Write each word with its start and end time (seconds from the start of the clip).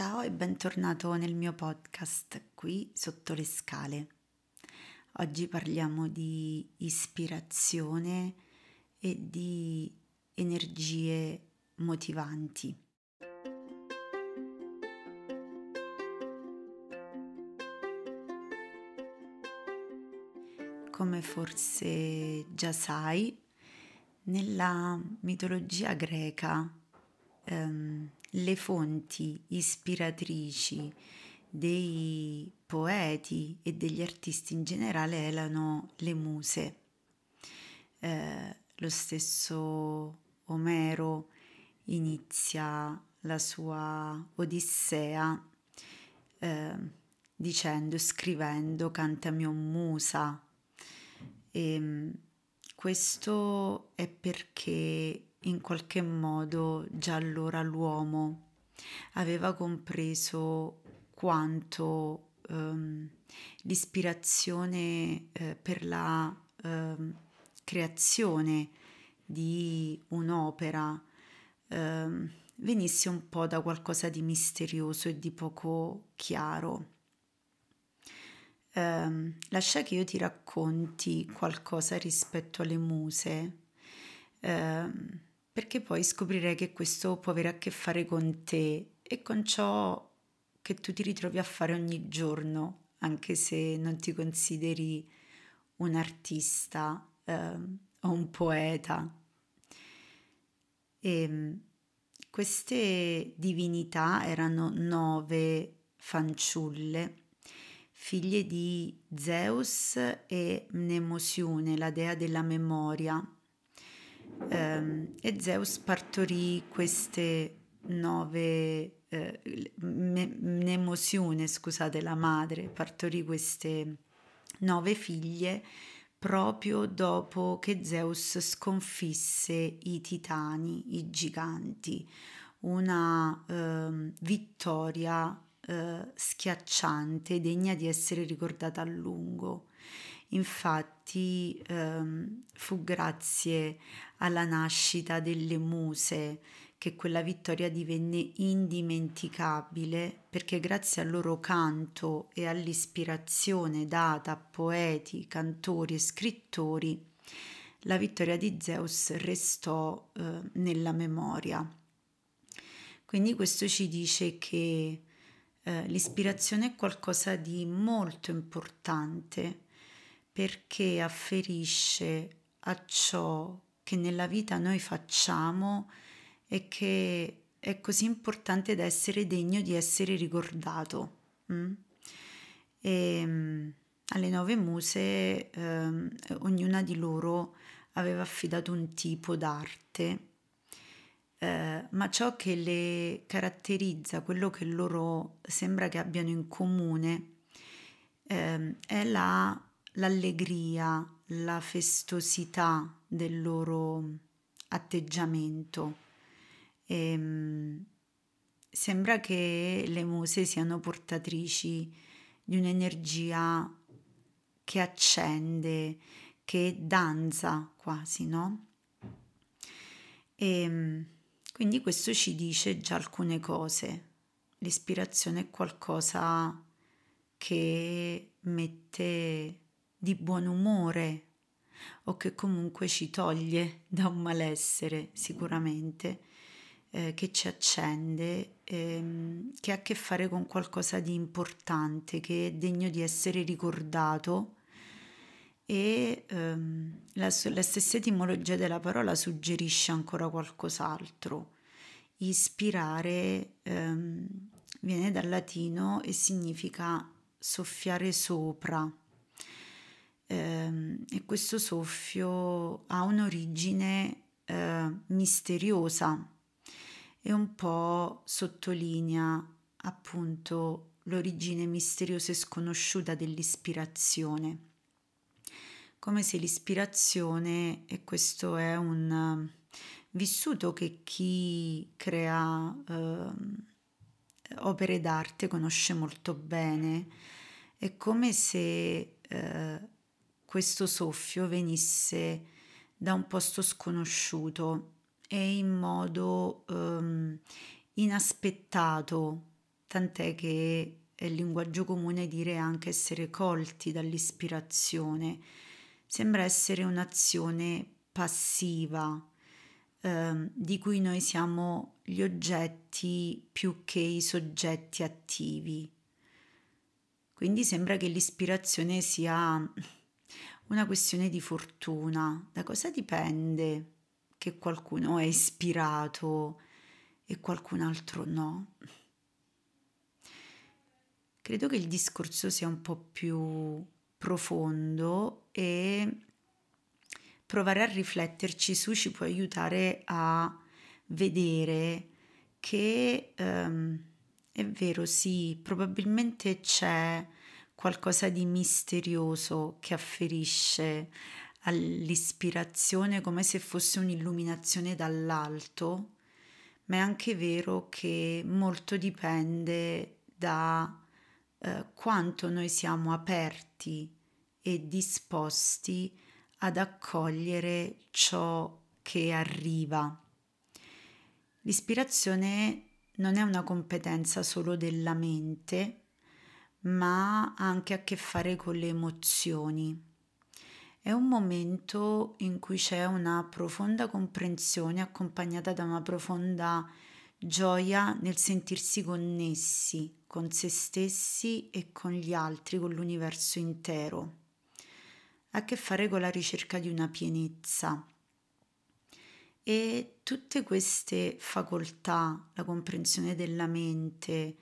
Ciao 0.00 0.20
e 0.20 0.30
bentornato 0.30 1.12
nel 1.14 1.34
mio 1.34 1.52
podcast 1.54 2.50
qui 2.54 2.88
sotto 2.94 3.34
le 3.34 3.42
scale. 3.42 4.06
Oggi 5.14 5.48
parliamo 5.48 6.06
di 6.06 6.64
ispirazione 6.76 8.34
e 9.00 9.16
di 9.18 9.92
energie 10.34 11.48
motivanti. 11.78 12.80
Come 20.92 21.22
forse 21.22 22.46
già 22.54 22.70
sai, 22.70 23.36
nella 24.26 24.96
mitologia 25.22 25.94
greca 25.94 26.72
ehm, 27.48 28.10
le 28.30 28.56
fonti 28.56 29.42
ispiratrici 29.48 30.92
dei 31.48 32.50
poeti 32.66 33.58
e 33.62 33.72
degli 33.72 34.02
artisti 34.02 34.52
in 34.52 34.64
generale 34.64 35.16
erano 35.16 35.90
le 35.96 36.14
muse. 36.14 36.76
Eh, 37.98 38.56
lo 38.76 38.88
stesso 38.90 40.18
Omero 40.44 41.28
inizia 41.84 43.02
la 43.22 43.38
sua 43.38 44.26
Odissea 44.36 45.44
eh, 46.38 46.76
dicendo, 47.34 47.98
scrivendo, 47.98 48.90
cantami 48.90 49.46
o 49.46 49.52
musa. 49.52 50.40
E, 51.50 51.72
ehm, 51.72 52.12
questo 52.74 53.90
è 53.94 54.06
perché 54.06 55.27
in 55.40 55.60
qualche 55.60 56.02
modo 56.02 56.86
già 56.90 57.14
allora 57.16 57.62
l'uomo 57.62 58.46
aveva 59.14 59.54
compreso 59.54 60.80
quanto 61.14 62.30
ehm, 62.48 63.08
l'ispirazione 63.62 65.28
eh, 65.32 65.56
per 65.60 65.84
la 65.84 66.34
ehm, 66.62 67.16
creazione 67.64 68.70
di 69.24 70.00
un'opera 70.08 71.00
ehm, 71.68 72.30
venisse 72.56 73.08
un 73.08 73.28
po' 73.28 73.46
da 73.46 73.60
qualcosa 73.60 74.08
di 74.08 74.22
misterioso 74.22 75.08
e 75.08 75.18
di 75.18 75.30
poco 75.30 76.08
chiaro. 76.16 76.96
Um, 78.74 79.34
lascia 79.48 79.82
che 79.82 79.96
io 79.96 80.04
ti 80.04 80.18
racconti 80.18 81.26
qualcosa 81.26 81.96
rispetto 81.96 82.62
alle 82.62 82.76
muse, 82.76 83.58
um, 84.40 85.20
perché 85.58 85.80
poi 85.80 86.04
scoprirei 86.04 86.54
che 86.54 86.70
questo 86.72 87.16
può 87.16 87.32
avere 87.32 87.48
a 87.48 87.58
che 87.58 87.72
fare 87.72 88.04
con 88.04 88.44
te 88.44 88.98
e 89.02 89.22
con 89.22 89.44
ciò 89.44 90.08
che 90.62 90.74
tu 90.76 90.92
ti 90.92 91.02
ritrovi 91.02 91.36
a 91.36 91.42
fare 91.42 91.74
ogni 91.74 92.06
giorno, 92.06 92.90
anche 92.98 93.34
se 93.34 93.76
non 93.76 93.96
ti 93.96 94.12
consideri 94.12 95.04
un 95.78 95.96
artista 95.96 97.04
eh, 97.24 97.34
o 97.34 98.08
un 98.08 98.30
poeta. 98.30 99.12
E 101.00 101.22
ehm, 101.22 101.60
queste 102.30 103.32
divinità 103.34 104.24
erano 104.28 104.70
nove 104.72 105.86
fanciulle, 105.96 107.24
figlie 107.90 108.46
di 108.46 108.96
Zeus 109.12 109.96
e 110.28 110.68
Mnemosione, 110.70 111.76
la 111.76 111.90
dea 111.90 112.14
della 112.14 112.42
memoria 112.42 113.37
Um, 114.50 115.14
e 115.20 115.40
Zeus 115.40 115.78
partorì 115.78 116.64
queste 116.68 117.56
nove, 117.88 119.02
eh, 119.08 119.40
Mnemosione, 119.76 121.46
scusate, 121.46 122.00
la 122.00 122.14
madre, 122.14 122.68
partorì 122.68 123.24
queste 123.24 123.96
nove 124.60 124.94
figlie 124.94 125.62
proprio 126.18 126.86
dopo 126.86 127.58
che 127.60 127.84
Zeus 127.84 128.38
sconfisse 128.40 129.52
i 129.54 130.00
titani, 130.00 130.96
i 130.96 131.10
giganti, 131.10 132.08
una 132.60 133.44
eh, 133.46 134.12
vittoria 134.20 135.40
eh, 135.60 136.10
schiacciante, 136.14 137.40
degna 137.40 137.74
di 137.74 137.86
essere 137.86 138.24
ricordata 138.24 138.80
a 138.80 138.84
lungo. 138.84 139.67
Infatti 140.32 141.62
ehm, 141.66 142.44
fu 142.52 142.84
grazie 142.84 143.78
alla 144.18 144.44
nascita 144.44 145.20
delle 145.20 145.56
muse 145.56 146.40
che 146.76 146.94
quella 146.94 147.22
vittoria 147.22 147.70
divenne 147.70 148.32
indimenticabile 148.36 150.26
perché 150.28 150.60
grazie 150.60 151.02
al 151.02 151.10
loro 151.10 151.40
canto 151.40 152.28
e 152.34 152.46
all'ispirazione 152.46 153.88
data 153.88 154.32
a 154.32 154.36
poeti, 154.36 155.26
cantori 155.26 155.94
e 155.94 155.98
scrittori, 155.98 157.04
la 157.82 157.96
vittoria 157.96 158.36
di 158.36 158.58
Zeus 158.60 159.16
restò 159.16 160.10
eh, 160.12 160.40
nella 160.52 160.92
memoria. 160.92 161.66
Quindi 163.04 163.34
questo 163.34 163.66
ci 163.66 163.88
dice 163.88 164.36
che 164.38 165.02
eh, 165.62 165.86
l'ispirazione 165.86 166.66
è 166.66 166.74
qualcosa 166.76 167.34
di 167.36 167.64
molto 167.64 168.30
importante 168.30 169.66
perché 170.38 171.00
afferisce 171.00 172.28
a 172.60 172.84
ciò 172.86 173.60
che 173.82 173.96
nella 173.96 174.28
vita 174.28 174.56
noi 174.56 174.78
facciamo 174.78 175.90
e 176.46 176.68
che 176.68 177.42
è 177.58 177.80
così 177.80 178.04
importante 178.04 178.76
da 178.76 178.84
essere 178.84 179.26
degno 179.26 179.60
di 179.62 179.74
essere 179.74 180.14
ricordato. 180.14 181.16
Mm? 181.52 181.72
E, 182.78 183.22
um, 183.24 183.72
alle 184.10 184.28
nove 184.28 184.54
muse 184.54 185.50
um, 185.56 186.08
ognuna 186.42 186.82
di 186.82 186.94
loro 186.94 187.56
aveva 187.94 188.22
affidato 188.22 188.70
un 188.70 188.94
tipo 188.94 189.34
d'arte, 189.34 190.18
eh, 191.38 191.86
ma 191.90 192.10
ciò 192.10 192.36
che 192.36 192.54
le 192.54 193.24
caratterizza, 193.26 194.20
quello 194.20 194.50
che 194.50 194.64
loro 194.66 195.38
sembra 195.42 195.88
che 195.88 195.98
abbiano 195.98 196.28
in 196.28 196.46
comune, 196.46 197.38
eh, 198.22 198.76
è 198.86 199.02
la 199.02 199.62
l'allegria, 199.98 201.06
la 201.26 201.60
festosità 201.60 203.00
del 203.06 203.42
loro 203.42 204.18
atteggiamento. 204.68 205.96
E, 206.86 207.14
um, 207.14 207.84
sembra 208.70 209.20
che 209.20 209.84
le 209.86 210.04
muse 210.04 210.44
siano 210.44 210.80
portatrici 210.80 211.92
di 212.42 212.56
un'energia 212.56 213.70
che 214.64 214.80
accende, 214.80 215.98
che 216.44 216.76
danza 216.80 217.70
quasi, 217.76 218.26
no? 218.26 218.66
E 220.34 220.66
um, 220.68 221.06
quindi 221.52 221.80
questo 221.80 222.14
ci 222.14 222.34
dice 222.34 222.78
già 222.78 222.94
alcune 222.94 223.40
cose. 223.40 224.06
L'ispirazione 224.58 225.40
è 225.40 225.50
qualcosa 225.50 226.64
che 227.36 228.32
mette 228.40 229.66
di 229.98 230.14
buon 230.14 230.46
umore 230.46 231.24
o 232.04 232.16
che 232.16 232.34
comunque 232.34 232.86
ci 232.88 233.10
toglie 233.10 233.82
da 233.88 234.06
un 234.08 234.18
malessere 234.18 235.10
sicuramente, 235.12 236.20
eh, 236.90 237.14
che 237.14 237.32
ci 237.32 237.48
accende, 237.48 238.58
ehm, 238.64 239.52
che 239.60 239.72
ha 239.72 239.76
a 239.76 239.82
che 239.82 239.94
fare 239.94 240.28
con 240.28 240.46
qualcosa 240.46 241.00
di 241.00 241.14
importante, 241.14 242.20
che 242.20 242.46
è 242.46 242.52
degno 242.52 242.88
di 242.88 243.02
essere 243.02 243.42
ricordato 243.42 244.54
e 245.66 246.24
ehm, 246.26 247.00
la, 247.14 247.26
la 247.26 247.62
stessa 247.62 247.96
etimologia 247.98 248.56
della 248.56 248.80
parola 248.80 249.14
suggerisce 249.14 249.92
ancora 249.92 250.28
qualcos'altro. 250.28 251.56
Ispirare 252.18 253.56
ehm, 253.62 254.26
viene 254.80 255.12
dal 255.12 255.28
latino 255.28 256.00
e 256.02 256.12
significa 256.12 257.06
soffiare 257.38 258.12
sopra 258.12 258.90
eh, 260.28 260.98
e 261.08 261.24
questo 261.24 261.58
soffio 261.58 262.84
ha 262.86 263.02
un'origine 263.02 264.22
eh, 264.44 264.94
misteriosa 265.06 266.30
e 267.20 267.32
un 267.32 267.54
po' 267.54 268.22
sottolinea 268.26 269.54
appunto 269.76 270.92
l'origine 271.04 271.64
misteriosa 271.64 272.32
e 272.32 272.34
sconosciuta 272.34 273.14
dell'ispirazione. 273.14 274.66
Come 275.98 276.22
se 276.22 276.36
l'ispirazione, 276.36 277.84
e 277.86 278.04
questo 278.04 278.56
è 278.56 278.76
un 278.76 279.48
vissuto 280.10 280.72
che 280.74 281.00
chi 281.04 281.92
crea 281.96 282.76
eh, 282.86 283.30
opere 284.58 285.00
d'arte 285.00 285.48
conosce 285.48 285.94
molto 285.94 286.34
bene, 286.34 287.06
è 287.78 287.96
come 287.96 288.32
se 288.32 289.16
eh, 289.20 289.88
questo 290.48 290.86
soffio 290.86 291.46
venisse 291.46 292.42
da 292.96 293.12
un 293.12 293.26
posto 293.26 293.60
sconosciuto 293.60 294.92
e 295.28 295.58
in 295.58 295.68
modo 295.68 296.64
um, 296.68 297.38
inaspettato 297.92 299.42
tant'è 299.86 300.34
che 300.34 301.00
è 301.14 301.26
il 301.26 301.34
linguaggio 301.34 301.84
comune 301.84 302.26
dire 302.28 302.56
anche 302.56 302.88
essere 302.88 303.28
colti 303.28 303.92
dall'ispirazione. 303.92 305.38
Sembra 306.06 306.44
essere 306.44 306.82
un'azione 306.82 307.86
passiva, 308.10 309.22
eh, 310.00 310.50
di 310.54 310.78
cui 310.78 311.00
noi 311.00 311.20
siamo 311.20 311.96
gli 312.02 312.22
oggetti 312.22 313.46
più 313.52 313.82
che 313.84 314.00
i 314.00 314.22
soggetti 314.22 315.02
attivi. 315.02 315.92
Quindi 317.34 317.64
sembra 317.64 317.98
che 317.98 318.08
l'ispirazione 318.08 319.02
sia 319.02 319.70
una 320.68 320.86
questione 320.86 321.28
di 321.28 321.40
fortuna. 321.40 322.48
Da 322.52 322.62
cosa 322.62 322.90
dipende 322.90 323.92
che 324.38 324.58
qualcuno 324.58 325.18
è 325.18 325.24
ispirato 325.24 326.60
e 327.24 327.40
qualcun 327.40 327.80
altro 327.80 328.24
no? 328.24 328.74
Credo 331.40 331.68
che 331.68 331.76
il 331.76 331.86
discorso 331.86 332.50
sia 332.50 332.68
un 332.68 332.82
po' 332.82 332.96
più 332.96 333.84
profondo 334.18 335.46
e 335.52 336.18
provare 337.46 337.82
a 337.82 337.86
rifletterci 337.86 338.74
su 338.74 338.94
ci 338.94 339.10
può 339.10 339.24
aiutare 339.24 340.02
a 340.04 340.54
vedere 341.06 342.08
che 342.60 343.32
um, 343.38 343.98
è 344.52 344.66
vero, 344.66 345.06
sì, 345.06 345.58
probabilmente 345.62 346.60
c'è 346.60 347.26
qualcosa 347.78 348.28
di 348.28 348.44
misterioso 348.44 349.76
che 349.78 349.94
afferisce 349.94 351.10
all'ispirazione 351.60 353.20
come 353.20 353.44
se 353.44 353.60
fosse 353.60 354.00
un'illuminazione 354.00 354.96
dall'alto, 354.96 356.14
ma 356.86 356.96
è 356.96 356.98
anche 356.98 357.36
vero 357.36 357.88
che 357.88 358.42
molto 358.44 358.96
dipende 358.96 360.22
da 360.24 361.06
eh, 361.60 361.84
quanto 361.94 362.48
noi 362.48 362.68
siamo 362.68 363.12
aperti 363.12 364.12
e 364.60 364.88
disposti 364.88 366.18
ad 366.58 366.78
accogliere 366.78 368.06
ciò 368.10 368.76
che 369.02 369.30
arriva. 369.30 370.20
L'ispirazione 371.60 372.86
non 373.18 373.36
è 373.36 373.42
una 373.42 373.62
competenza 373.62 374.42
solo 374.42 374.74
della 374.74 375.14
mente, 375.14 375.97
ma 376.96 377.54
ha 377.54 377.68
anche 377.68 377.94
a 377.94 378.02
che 378.02 378.16
fare 378.16 378.56
con 378.56 378.76
le 378.76 378.88
emozioni. 378.88 380.04
È 381.00 381.12
un 381.12 381.28
momento 381.28 382.34
in 382.38 382.58
cui 382.58 382.76
c'è 382.76 383.04
una 383.04 383.46
profonda 383.48 384.08
comprensione 384.08 385.00
accompagnata 385.00 385.72
da 385.72 385.84
una 385.84 386.02
profonda 386.02 386.88
gioia 387.38 388.16
nel 388.20 388.36
sentirsi 388.36 389.02
connessi 389.02 390.22
con 390.26 390.50
se 390.50 390.68
stessi 390.68 391.70
e 391.70 391.92
con 391.92 392.12
gli 392.12 392.34
altri, 392.34 392.78
con 392.78 392.92
l'universo 392.92 393.58
intero 393.58 394.46
ha 395.50 395.58
a 395.58 395.64
che 395.64 395.76
fare 395.76 396.08
con 396.08 396.20
la 396.20 396.30
ricerca 396.30 396.78
di 396.78 396.88
una 396.88 397.08
pienezza. 397.08 398.06
E 399.62 400.18
tutte 400.22 400.62
queste 400.62 401.36
facoltà, 401.38 402.50
la 402.54 402.64
comprensione 402.64 403.34
della 403.34 403.66
mente, 403.66 404.56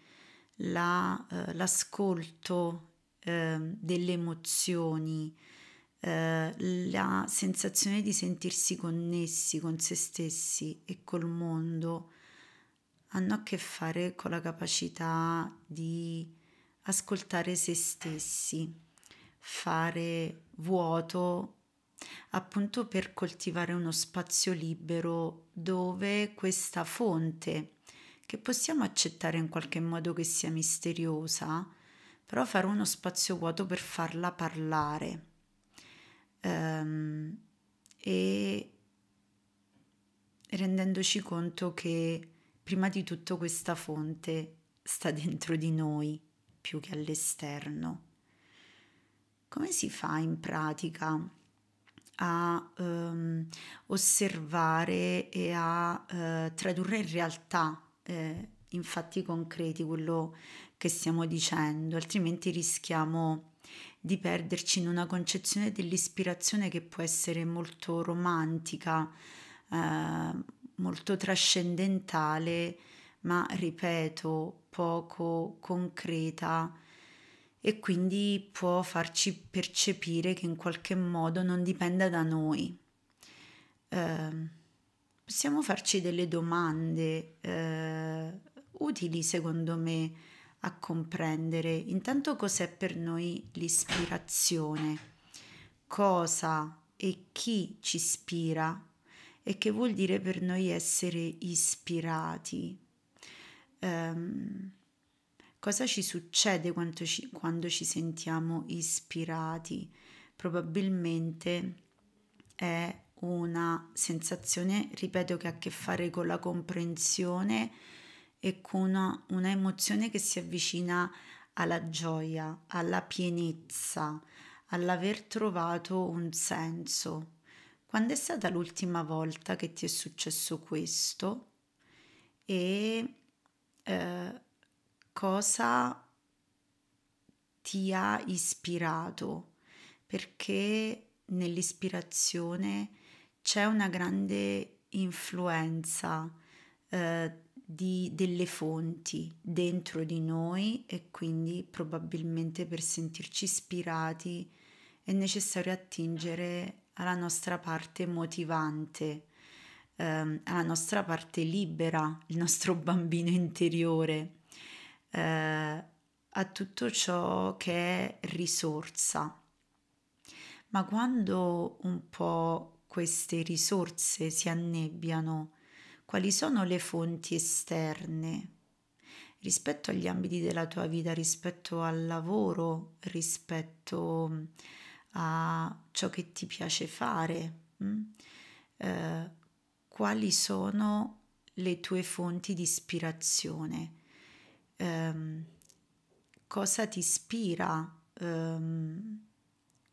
la, 0.56 1.26
eh, 1.30 1.54
l'ascolto 1.54 2.92
eh, 3.20 3.58
delle 3.60 4.12
emozioni, 4.12 5.36
eh, 6.00 6.54
la 6.90 7.24
sensazione 7.28 8.02
di 8.02 8.12
sentirsi 8.12 8.76
connessi 8.76 9.58
con 9.58 9.78
se 9.78 9.94
stessi 9.94 10.82
e 10.84 11.02
col 11.04 11.26
mondo, 11.26 12.12
hanno 13.08 13.34
a 13.34 13.42
che 13.42 13.58
fare 13.58 14.14
con 14.14 14.30
la 14.30 14.40
capacità 14.40 15.54
di 15.64 16.34
ascoltare 16.82 17.54
se 17.54 17.74
stessi 17.74 18.84
fare 19.38 20.42
vuoto 20.56 21.54
appunto 22.30 22.86
per 22.86 23.14
coltivare 23.14 23.72
uno 23.72 23.92
spazio 23.92 24.52
libero 24.52 25.46
dove 25.52 26.34
questa 26.34 26.84
fonte 26.84 27.75
che 28.26 28.38
possiamo 28.38 28.82
accettare 28.82 29.38
in 29.38 29.48
qualche 29.48 29.80
modo 29.80 30.12
che 30.12 30.24
sia 30.24 30.50
misteriosa, 30.50 31.66
però 32.26 32.44
fare 32.44 32.66
uno 32.66 32.84
spazio 32.84 33.36
vuoto 33.36 33.64
per 33.64 33.78
farla 33.78 34.32
parlare. 34.32 35.24
Um, 36.42 37.38
e 37.98 38.70
rendendoci 40.50 41.20
conto 41.20 41.72
che 41.72 42.28
prima 42.62 42.88
di 42.88 43.04
tutto 43.04 43.36
questa 43.36 43.74
fonte 43.76 44.56
sta 44.82 45.10
dentro 45.12 45.56
di 45.56 45.70
noi 45.70 46.20
più 46.60 46.80
che 46.80 46.94
all'esterno. 46.94 48.02
Come 49.46 49.70
si 49.70 49.88
fa 49.88 50.18
in 50.18 50.40
pratica 50.40 51.30
a 52.16 52.72
um, 52.78 53.46
osservare 53.86 55.28
e 55.28 55.52
a 55.52 55.92
uh, 55.94 56.54
tradurre 56.54 56.98
in 56.98 57.10
realtà, 57.10 57.85
eh, 58.06 58.48
in 58.70 58.82
fatti 58.82 59.22
concreti, 59.22 59.84
quello 59.84 60.36
che 60.76 60.88
stiamo 60.88 61.26
dicendo, 61.26 61.96
altrimenti 61.96 62.50
rischiamo 62.50 63.54
di 64.00 64.18
perderci 64.18 64.80
in 64.80 64.88
una 64.88 65.06
concezione 65.06 65.72
dell'ispirazione 65.72 66.68
che 66.68 66.80
può 66.80 67.02
essere 67.02 67.44
molto 67.44 68.02
romantica, 68.02 69.10
eh, 69.70 70.32
molto 70.76 71.16
trascendentale, 71.16 72.78
ma 73.20 73.46
ripeto, 73.50 74.66
poco 74.70 75.56
concreta 75.60 76.72
e 77.60 77.80
quindi 77.80 78.48
può 78.52 78.82
farci 78.82 79.36
percepire 79.36 80.34
che 80.34 80.46
in 80.46 80.54
qualche 80.54 80.94
modo 80.94 81.42
non 81.42 81.64
dipenda 81.64 82.08
da 82.08 82.22
noi. 82.22 82.78
Eh, 83.88 84.48
possiamo 85.26 85.60
farci 85.60 86.00
delle 86.00 86.28
domande 86.28 87.38
eh, 87.40 88.40
utili 88.78 89.24
secondo 89.24 89.76
me 89.76 90.12
a 90.60 90.78
comprendere 90.78 91.74
intanto 91.74 92.36
cos'è 92.36 92.70
per 92.70 92.96
noi 92.96 93.50
l'ispirazione, 93.54 94.98
cosa 95.88 96.80
e 96.94 97.26
chi 97.32 97.78
ci 97.80 97.96
ispira 97.96 98.80
e 99.42 99.58
che 99.58 99.70
vuol 99.72 99.94
dire 99.94 100.20
per 100.20 100.40
noi 100.40 100.68
essere 100.68 101.18
ispirati. 101.18 102.78
Um, 103.80 104.72
Cosa 105.66 105.84
ci 105.84 106.00
succede 106.00 106.70
quando 106.70 107.04
ci, 107.04 107.28
quando 107.30 107.68
ci 107.68 107.84
sentiamo 107.84 108.62
ispirati? 108.68 109.92
Probabilmente 110.36 111.74
è 112.54 112.96
una 113.20 113.90
sensazione, 113.94 114.90
ripeto, 114.92 115.36
che 115.36 115.46
ha 115.46 115.50
a 115.50 115.58
che 115.58 115.70
fare 115.70 116.10
con 116.10 116.26
la 116.26 116.38
comprensione 116.38 117.72
e 118.38 118.60
con 118.60 118.82
una, 118.82 119.24
una 119.28 119.50
emozione 119.50 120.10
che 120.10 120.18
si 120.18 120.38
avvicina 120.38 121.10
alla 121.54 121.88
gioia, 121.88 122.64
alla 122.68 123.02
pienezza, 123.02 124.22
all'aver 124.66 125.22
trovato 125.22 126.08
un 126.08 126.32
senso. 126.32 127.34
Quando 127.86 128.12
è 128.12 128.16
stata 128.16 128.50
l'ultima 128.50 129.02
volta 129.02 129.56
che 129.56 129.72
ti 129.72 129.86
è 129.86 129.88
successo 129.88 130.58
questo? 130.58 131.52
E 132.44 133.14
eh, 133.82 134.40
cosa 135.12 136.06
ti 137.62 137.92
ha 137.92 138.22
ispirato, 138.26 139.54
perché 140.04 141.14
nell'ispirazione 141.26 142.90
c'è 143.46 143.64
una 143.64 143.86
grande 143.88 144.80
influenza 144.88 146.28
eh, 146.88 147.32
di, 147.54 148.10
delle 148.12 148.44
fonti 148.44 149.32
dentro 149.40 150.02
di 150.02 150.20
noi 150.20 150.84
e 150.84 151.12
quindi 151.12 151.62
probabilmente 151.62 152.66
per 152.66 152.80
sentirci 152.80 153.44
ispirati 153.44 154.50
è 155.00 155.12
necessario 155.12 155.72
attingere 155.72 156.86
alla 156.94 157.14
nostra 157.14 157.56
parte 157.60 158.04
motivante, 158.04 159.28
ehm, 159.94 160.40
alla 160.42 160.62
nostra 160.64 161.04
parte 161.04 161.44
libera, 161.44 162.18
il 162.26 162.38
nostro 162.38 162.74
bambino 162.82 163.30
interiore 163.30 164.38
eh, 165.10 165.84
a 166.30 166.44
tutto 166.46 166.90
ciò 166.90 167.56
che 167.56 167.72
è 167.72 168.18
risorsa. 168.22 169.40
Ma 170.70 170.84
quando 170.84 171.78
un 171.82 172.08
po' 172.10 172.75
queste 172.96 173.42
risorse 173.42 174.30
si 174.30 174.48
annebbiano, 174.48 175.50
quali 176.06 176.32
sono 176.32 176.64
le 176.64 176.78
fonti 176.78 177.34
esterne 177.34 178.52
rispetto 179.40 179.90
agli 179.90 180.08
ambiti 180.08 180.40
della 180.40 180.66
tua 180.66 180.86
vita, 180.86 181.12
rispetto 181.12 181.82
al 181.82 182.06
lavoro, 182.06 182.94
rispetto 183.00 184.46
a 185.10 185.78
ciò 185.90 186.08
che 186.08 186.32
ti 186.32 186.46
piace 186.46 186.86
fare? 186.86 187.58
Mm? 187.84 188.02
Eh, 188.78 189.30
quali 189.88 190.32
sono 190.32 191.20
le 191.52 191.80
tue 191.80 192.02
fonti 192.02 192.54
di 192.54 192.62
ispirazione? 192.62 193.92
ehm, 194.76 195.44
cosa 196.46 196.86
ti 196.86 197.00
ispira, 197.00 197.94
ehm, 198.14 199.20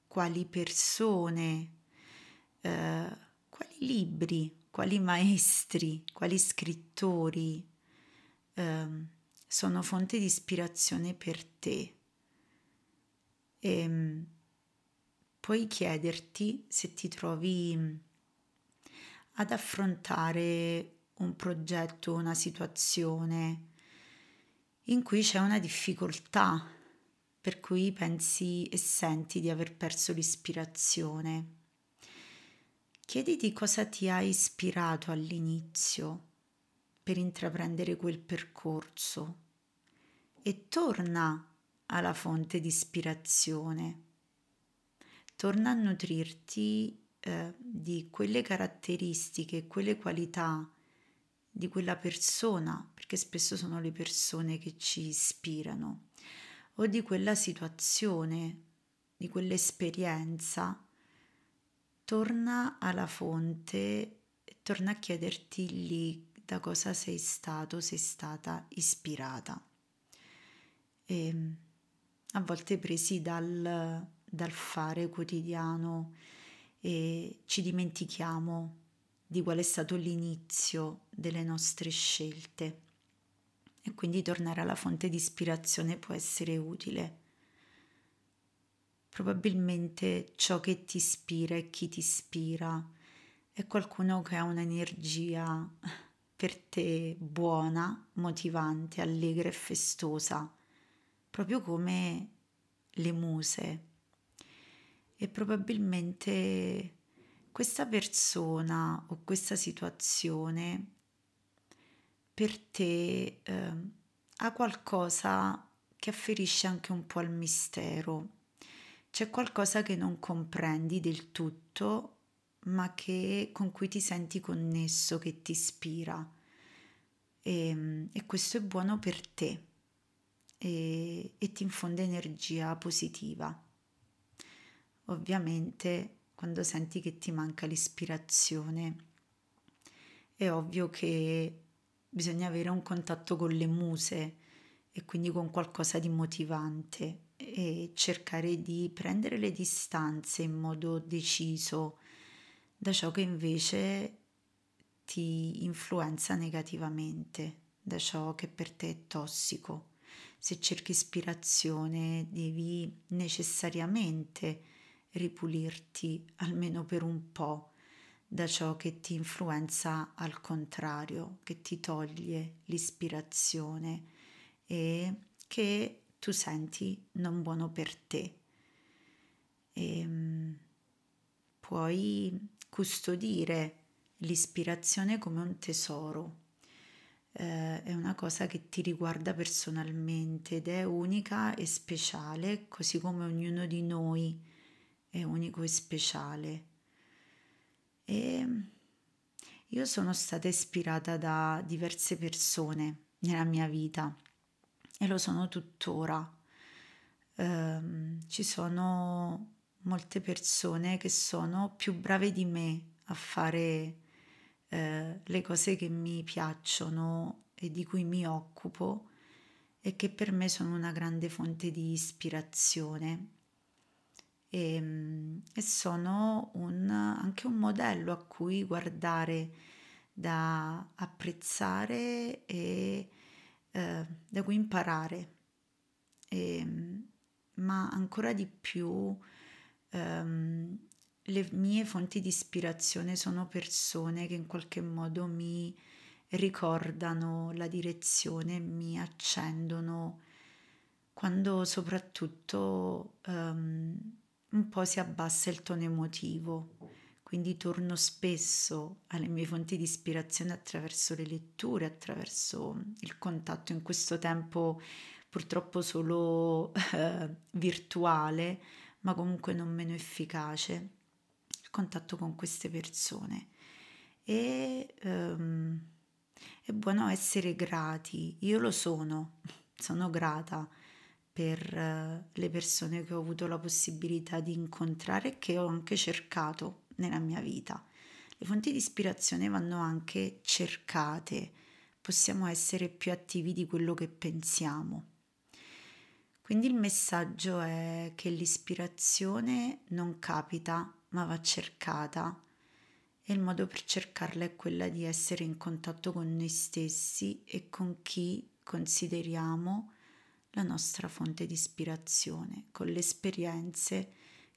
quali 0.08 0.46
persone, 0.46 1.73
eh, 2.64 3.18
quali 3.50 3.76
libri, 3.80 4.66
quali 4.70 5.00
maestri, 5.00 6.04
quali 6.14 6.40
scrittori 6.40 7.66
ehm, 8.54 9.08
sono 9.48 9.82
fonte 9.82 10.18
di 10.18 10.26
ispirazione 10.26 11.14
per 11.14 11.44
te. 11.44 11.98
E, 13.60 13.80
ehm, 13.80 14.26
puoi 15.40 15.68
chiederti 15.68 16.66
se 16.70 16.94
ti 16.94 17.08
trovi 17.10 17.76
mm, 17.76 17.96
ad 19.34 19.52
affrontare 19.52 21.00
un 21.16 21.36
progetto, 21.36 22.14
una 22.14 22.34
situazione 22.34 23.72
in 24.88 25.04
cui 25.04 25.22
c'è 25.22 25.40
una 25.40 25.60
difficoltà, 25.60 26.66
per 27.40 27.60
cui 27.60 27.92
pensi 27.92 28.66
e 28.66 28.78
senti 28.78 29.40
di 29.40 29.50
aver 29.50 29.76
perso 29.76 30.14
l'ispirazione. 30.14 31.63
Chiediti 33.14 33.54
cosa 33.54 33.86
ti 33.86 34.10
ha 34.10 34.22
ispirato 34.22 35.12
all'inizio 35.12 36.30
per 37.04 37.20
intraprendere 37.20 37.96
quel 37.96 38.18
percorso 38.18 39.42
e 40.42 40.68
torna 40.68 41.56
alla 41.86 42.16
fonte 42.16 42.60
di 42.60 42.70
ispirazione 42.70 44.02
torna 45.36 45.70
a 45.70 45.74
nutrirti 45.76 47.06
eh, 47.20 47.54
di 47.56 48.08
quelle 48.10 48.42
caratteristiche, 48.42 49.68
quelle 49.68 49.96
qualità 50.00 50.68
di 51.52 51.68
quella 51.68 51.98
persona, 51.98 52.90
perché 52.96 53.16
spesso 53.16 53.56
sono 53.56 53.80
le 53.80 53.92
persone 53.92 54.58
che 54.58 54.76
ci 54.76 55.02
ispirano, 55.10 56.08
o 56.78 56.88
di 56.88 57.04
quella 57.04 57.36
situazione, 57.36 58.64
di 59.16 59.28
quell'esperienza, 59.28 60.88
torna 62.06 62.78
alla 62.80 63.08
fonte 63.08 64.20
torna 64.64 64.92
a 64.92 65.00
chiederti 65.00 65.88
lì 65.88 66.32
da 66.46 66.60
cosa 66.60 66.94
sei 66.94 67.18
stato, 67.18 67.82
sei 67.82 67.98
stata 67.98 68.66
ispirata. 68.70 69.62
E 71.06 71.28
ehm, 71.28 71.58
a 72.34 72.42
volte 72.42 72.78
presi 72.78 73.22
dal 73.22 74.08
dal 74.34 74.50
fare 74.50 75.10
quotidiano 75.10 76.16
e 76.80 77.42
ci 77.46 77.62
dimentichiamo 77.62 78.78
di 79.28 79.44
qual 79.44 79.60
è 79.60 79.62
stato 79.62 79.96
l'inizio 79.96 81.02
delle 81.12 81.44
nostre 81.44 81.92
scelte 81.92 82.82
e 83.84 83.94
quindi 83.94 84.24
tornare 84.24 84.62
alla 84.62 84.74
fonte 84.74 85.08
di 85.08 85.18
ispirazione 85.18 85.98
può 85.98 86.16
essere 86.16 86.58
utile. 86.58 87.20
Probabilmente 89.14 90.34
ciò 90.38 90.60
che 90.60 90.86
ti 90.86 90.98
ispira 90.98 91.56
e 91.56 91.70
chi 91.70 91.88
ti 91.88 92.00
ispira 92.00 92.84
è 93.54 93.68
qualcuno 93.68 94.24
che 94.24 94.36
ha 94.36 94.44
un'energia 94.44 95.70
per 96.36 96.58
te 96.58 97.16
buona, 97.20 98.10
motivante, 98.14 99.02
allegra 99.02 99.50
e 99.50 99.52
festosa, 99.52 100.52
proprio 101.30 101.62
come 101.62 102.30
le 102.90 103.12
muse 103.12 103.84
e 105.16 105.28
probabilmente 105.28 106.96
questa 107.52 107.86
persona 107.86 109.06
o 109.10 109.22
questa 109.24 109.56
situazione 109.56 110.88
per 112.34 112.58
te 112.58 113.42
eh, 113.44 113.74
ha 114.38 114.52
qualcosa 114.54 115.70
che 115.96 116.10
afferisce 116.10 116.66
anche 116.66 116.92
un 116.92 117.06
po' 117.06 117.20
al 117.20 117.30
mistero. 117.30 118.42
C'è 119.14 119.30
qualcosa 119.30 119.84
che 119.84 119.96
non 119.96 120.18
comprendi 120.18 121.00
del 121.00 121.32
tutto, 121.32 122.16
ma 122.62 122.96
che, 122.96 123.52
con 123.54 123.72
cui 123.72 123.88
ti 123.88 124.02
senti 124.02 124.40
connesso, 124.40 125.20
che 125.20 125.44
ti 125.44 125.52
ispira. 125.52 126.28
E, 127.44 128.08
e 128.12 128.26
questo 128.26 128.58
è 128.58 128.62
buono 128.62 128.98
per 128.98 129.28
te 129.28 129.66
e, 130.58 131.34
e 131.38 131.52
ti 131.52 131.62
infonde 131.62 132.02
energia 132.02 132.76
positiva. 132.76 133.56
Ovviamente 135.06 136.22
quando 136.34 136.64
senti 136.64 137.00
che 137.00 137.20
ti 137.20 137.32
manca 137.32 137.68
l'ispirazione 137.68 138.96
è 140.36 140.50
ovvio 140.50 140.90
che 140.90 141.62
bisogna 142.10 142.48
avere 142.48 142.70
un 142.70 142.82
contatto 142.82 143.36
con 143.36 143.52
le 143.52 143.68
muse 143.68 144.38
e 144.92 145.06
quindi 145.06 145.30
con 145.30 145.52
qualcosa 145.52 146.00
di 146.00 146.10
motivante 146.10 147.33
e 147.52 147.92
cercare 147.96 148.62
di 148.62 148.90
prendere 148.94 149.38
le 149.38 149.52
distanze 149.52 150.44
in 150.44 150.54
modo 150.54 151.00
deciso 151.00 151.98
da 152.78 152.92
ciò 152.92 153.12
che 153.12 153.22
invece 153.22 154.18
ti 155.06 155.64
influenza 155.64 156.36
negativamente, 156.36 157.62
da 157.82 157.98
ciò 157.98 158.36
che 158.36 158.48
per 158.48 158.72
te 158.72 158.90
è 158.90 159.08
tossico. 159.08 159.92
Se 160.38 160.60
cerchi 160.60 160.92
ispirazione 160.92 162.28
devi 162.30 163.04
necessariamente 163.08 164.64
ripulirti 165.12 166.26
almeno 166.38 166.86
per 166.86 167.04
un 167.04 167.32
po' 167.32 167.74
da 168.28 168.48
ciò 168.48 168.76
che 168.76 169.00
ti 169.00 169.14
influenza 169.14 170.14
al 170.16 170.42
contrario, 170.42 171.38
che 171.44 171.62
ti 171.62 171.80
toglie 171.80 172.56
l'ispirazione 172.66 174.04
e 174.66 175.14
che 175.48 176.03
tu 176.24 176.32
senti 176.32 176.98
non 177.14 177.42
buono 177.42 177.70
per 177.70 177.94
te. 177.98 178.34
E, 179.74 180.00
ehm, 180.00 180.58
puoi 181.60 182.48
custodire 182.70 183.80
l'ispirazione 184.20 185.18
come 185.18 185.42
un 185.42 185.58
tesoro. 185.60 186.38
Eh, 187.34 187.84
è 187.84 187.94
una 187.94 188.16
cosa 188.16 188.48
che 188.48 188.70
ti 188.70 188.82
riguarda 188.82 189.34
personalmente 189.34 190.58
ed 190.58 190.70
è 190.70 190.84
unica 190.86 191.56
e 191.56 191.66
speciale, 191.66 192.70
così 192.70 193.00
come 193.02 193.26
ognuno 193.26 193.66
di 193.66 193.82
noi 193.82 194.42
è 195.10 195.24
unico 195.24 195.62
e 195.62 195.68
speciale. 195.68 196.64
E 198.06 198.48
io 199.68 199.86
sono 199.86 200.14
stata 200.14 200.48
ispirata 200.48 201.18
da 201.18 201.62
diverse 201.68 202.18
persone 202.18 203.08
nella 203.20 203.44
mia 203.44 203.68
vita 203.68 204.16
e 205.04 205.08
lo 205.08 205.18
sono 205.18 205.50
tuttora. 205.50 206.38
Um, 207.36 208.20
ci 208.28 208.44
sono 208.44 209.56
molte 209.80 210.22
persone 210.22 210.98
che 210.98 211.10
sono 211.10 211.74
più 211.76 211.94
brave 211.94 212.32
di 212.32 212.46
me 212.46 212.92
a 213.06 213.14
fare 213.14 213.98
eh, 214.70 215.20
le 215.22 215.42
cose 215.42 215.76
che 215.76 215.90
mi 215.90 216.24
piacciono 216.24 217.48
e 217.54 217.70
di 217.70 217.84
cui 217.84 218.06
mi 218.06 218.26
occupo 218.26 219.10
e 219.82 219.96
che 219.98 220.10
per 220.10 220.32
me 220.32 220.48
sono 220.48 220.74
una 220.74 220.94
grande 220.94 221.28
fonte 221.30 221.70
di 221.70 221.92
ispirazione 221.92 223.28
e, 224.48 224.76
ehm, 224.76 225.42
e 225.54 225.62
sono 225.62 226.52
un, 226.54 226.90
anche 226.90 227.48
un 227.48 227.56
modello 227.56 228.14
a 228.14 228.24
cui 228.24 228.64
guardare, 228.64 229.52
da 230.14 230.92
apprezzare 230.96 232.46
e 232.46 233.10
eh, 233.74 234.06
da 234.30 234.44
cui 234.44 234.56
imparare. 234.56 235.32
E, 236.30 236.58
ehm, 236.58 237.08
ma 237.56 237.90
ancora 237.90 238.34
di 238.34 238.48
più 238.48 239.16
ehm, 239.90 240.78
le 241.28 241.50
mie 241.52 241.86
fonti 241.86 242.22
di 242.22 242.30
ispirazione 242.30 243.16
sono 243.16 243.48
persone 243.48 244.28
che 244.28 244.34
in 244.34 244.48
qualche 244.48 244.82
modo 244.82 245.26
mi 245.26 245.76
ricordano 246.30 247.52
la 247.54 247.68
direzione, 247.68 248.60
mi 248.60 249.00
accendono 249.00 250.22
quando 251.14 251.64
soprattutto 251.64 253.18
um, 253.28 253.96
un 254.50 254.70
po' 254.70 254.84
si 254.86 255.00
abbassa 255.00 255.50
il 255.50 255.62
tono 255.62 255.84
emotivo, 255.84 256.76
quindi 257.34 257.58
torno 257.58 257.96
spesso 257.96 259.06
alle 259.08 259.28
mie 259.28 259.48
fonti 259.48 259.76
di 259.76 259.82
ispirazione 259.82 260.54
attraverso 260.54 261.16
le 261.16 261.26
letture, 261.26 261.86
attraverso 261.86 262.80
il 263.00 263.18
contatto 263.18 263.72
in 263.72 263.82
questo 263.82 264.20
tempo 264.20 264.80
purtroppo 265.30 265.82
solo 265.82 266.72
eh, 266.94 267.36
virtuale, 267.50 268.62
ma 269.00 269.16
comunque 269.16 269.54
non 269.54 269.74
meno 269.74 269.96
efficace, 269.96 270.74
il 271.60 271.70
contatto 271.72 272.18
con 272.18 272.36
queste 272.36 272.70
persone. 272.70 273.48
E 274.24 274.94
um, 275.02 275.82
è 276.64 276.72
buono 276.72 277.08
essere 277.08 277.56
grati, 277.56 278.38
io 278.42 278.60
lo 278.60 278.70
sono, 278.70 279.40
sono 279.76 280.12
grata 280.12 280.70
per 281.34 281.76
eh, 281.76 282.26
le 282.32 282.50
persone 282.52 283.04
che 283.04 283.16
ho 283.16 283.20
avuto 283.20 283.48
la 283.48 283.58
possibilità 283.58 284.40
di 284.40 284.54
incontrare 284.54 285.30
e 285.30 285.40
che 285.40 285.58
ho 285.58 285.66
anche 285.66 285.98
cercato 285.98 286.83
nella 286.96 287.20
mia 287.20 287.42
vita. 287.42 287.86
Le 288.38 288.46
fonti 288.46 288.72
di 288.72 288.78
ispirazione 288.78 289.48
vanno 289.48 289.80
anche 289.80 290.40
cercate 290.42 291.62
possiamo 292.04 292.48
essere 292.48 292.90
più 292.90 293.14
attivi 293.14 293.54
di 293.54 293.66
quello 293.66 293.94
che 293.94 294.10
pensiamo. 294.10 295.12
Quindi 296.42 296.68
il 296.68 296.74
messaggio 296.74 297.62
è 297.62 298.12
che 298.16 298.30
l'ispirazione 298.30 299.84
non 299.90 300.20
capita, 300.20 300.94
ma 301.10 301.24
va 301.24 301.40
cercata 301.40 302.38
e 303.26 303.32
il 303.32 303.40
modo 303.40 303.68
per 303.68 303.86
cercarla 303.86 304.44
è 304.44 304.56
quella 304.58 304.90
di 304.90 305.06
essere 305.06 305.46
in 305.46 305.56
contatto 305.56 306.12
con 306.12 306.36
noi 306.36 306.50
stessi 306.50 307.42
e 307.46 307.70
con 307.70 308.02
chi 308.02 308.50
consideriamo 308.62 309.94
la 310.52 310.64
nostra 310.64 311.08
fonte 311.08 311.46
di 311.46 311.54
ispirazione, 311.54 312.66
con 312.72 312.88
le 312.88 313.00
esperienze 313.00 314.12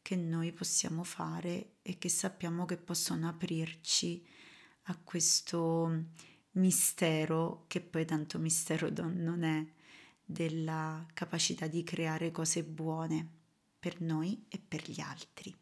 che 0.06 0.14
noi 0.14 0.52
possiamo 0.52 1.02
fare 1.02 1.78
e 1.82 1.98
che 1.98 2.08
sappiamo 2.08 2.64
che 2.64 2.76
possono 2.76 3.26
aprirci 3.26 4.24
a 4.82 4.96
questo 5.02 6.04
mistero, 6.52 7.64
che 7.66 7.80
poi 7.80 8.04
tanto 8.04 8.38
mistero 8.38 8.88
non 8.88 9.42
è, 9.42 9.66
della 10.24 11.04
capacità 11.12 11.66
di 11.66 11.82
creare 11.82 12.30
cose 12.30 12.62
buone 12.62 13.28
per 13.80 14.00
noi 14.00 14.44
e 14.48 14.60
per 14.60 14.88
gli 14.88 15.00
altri. 15.00 15.52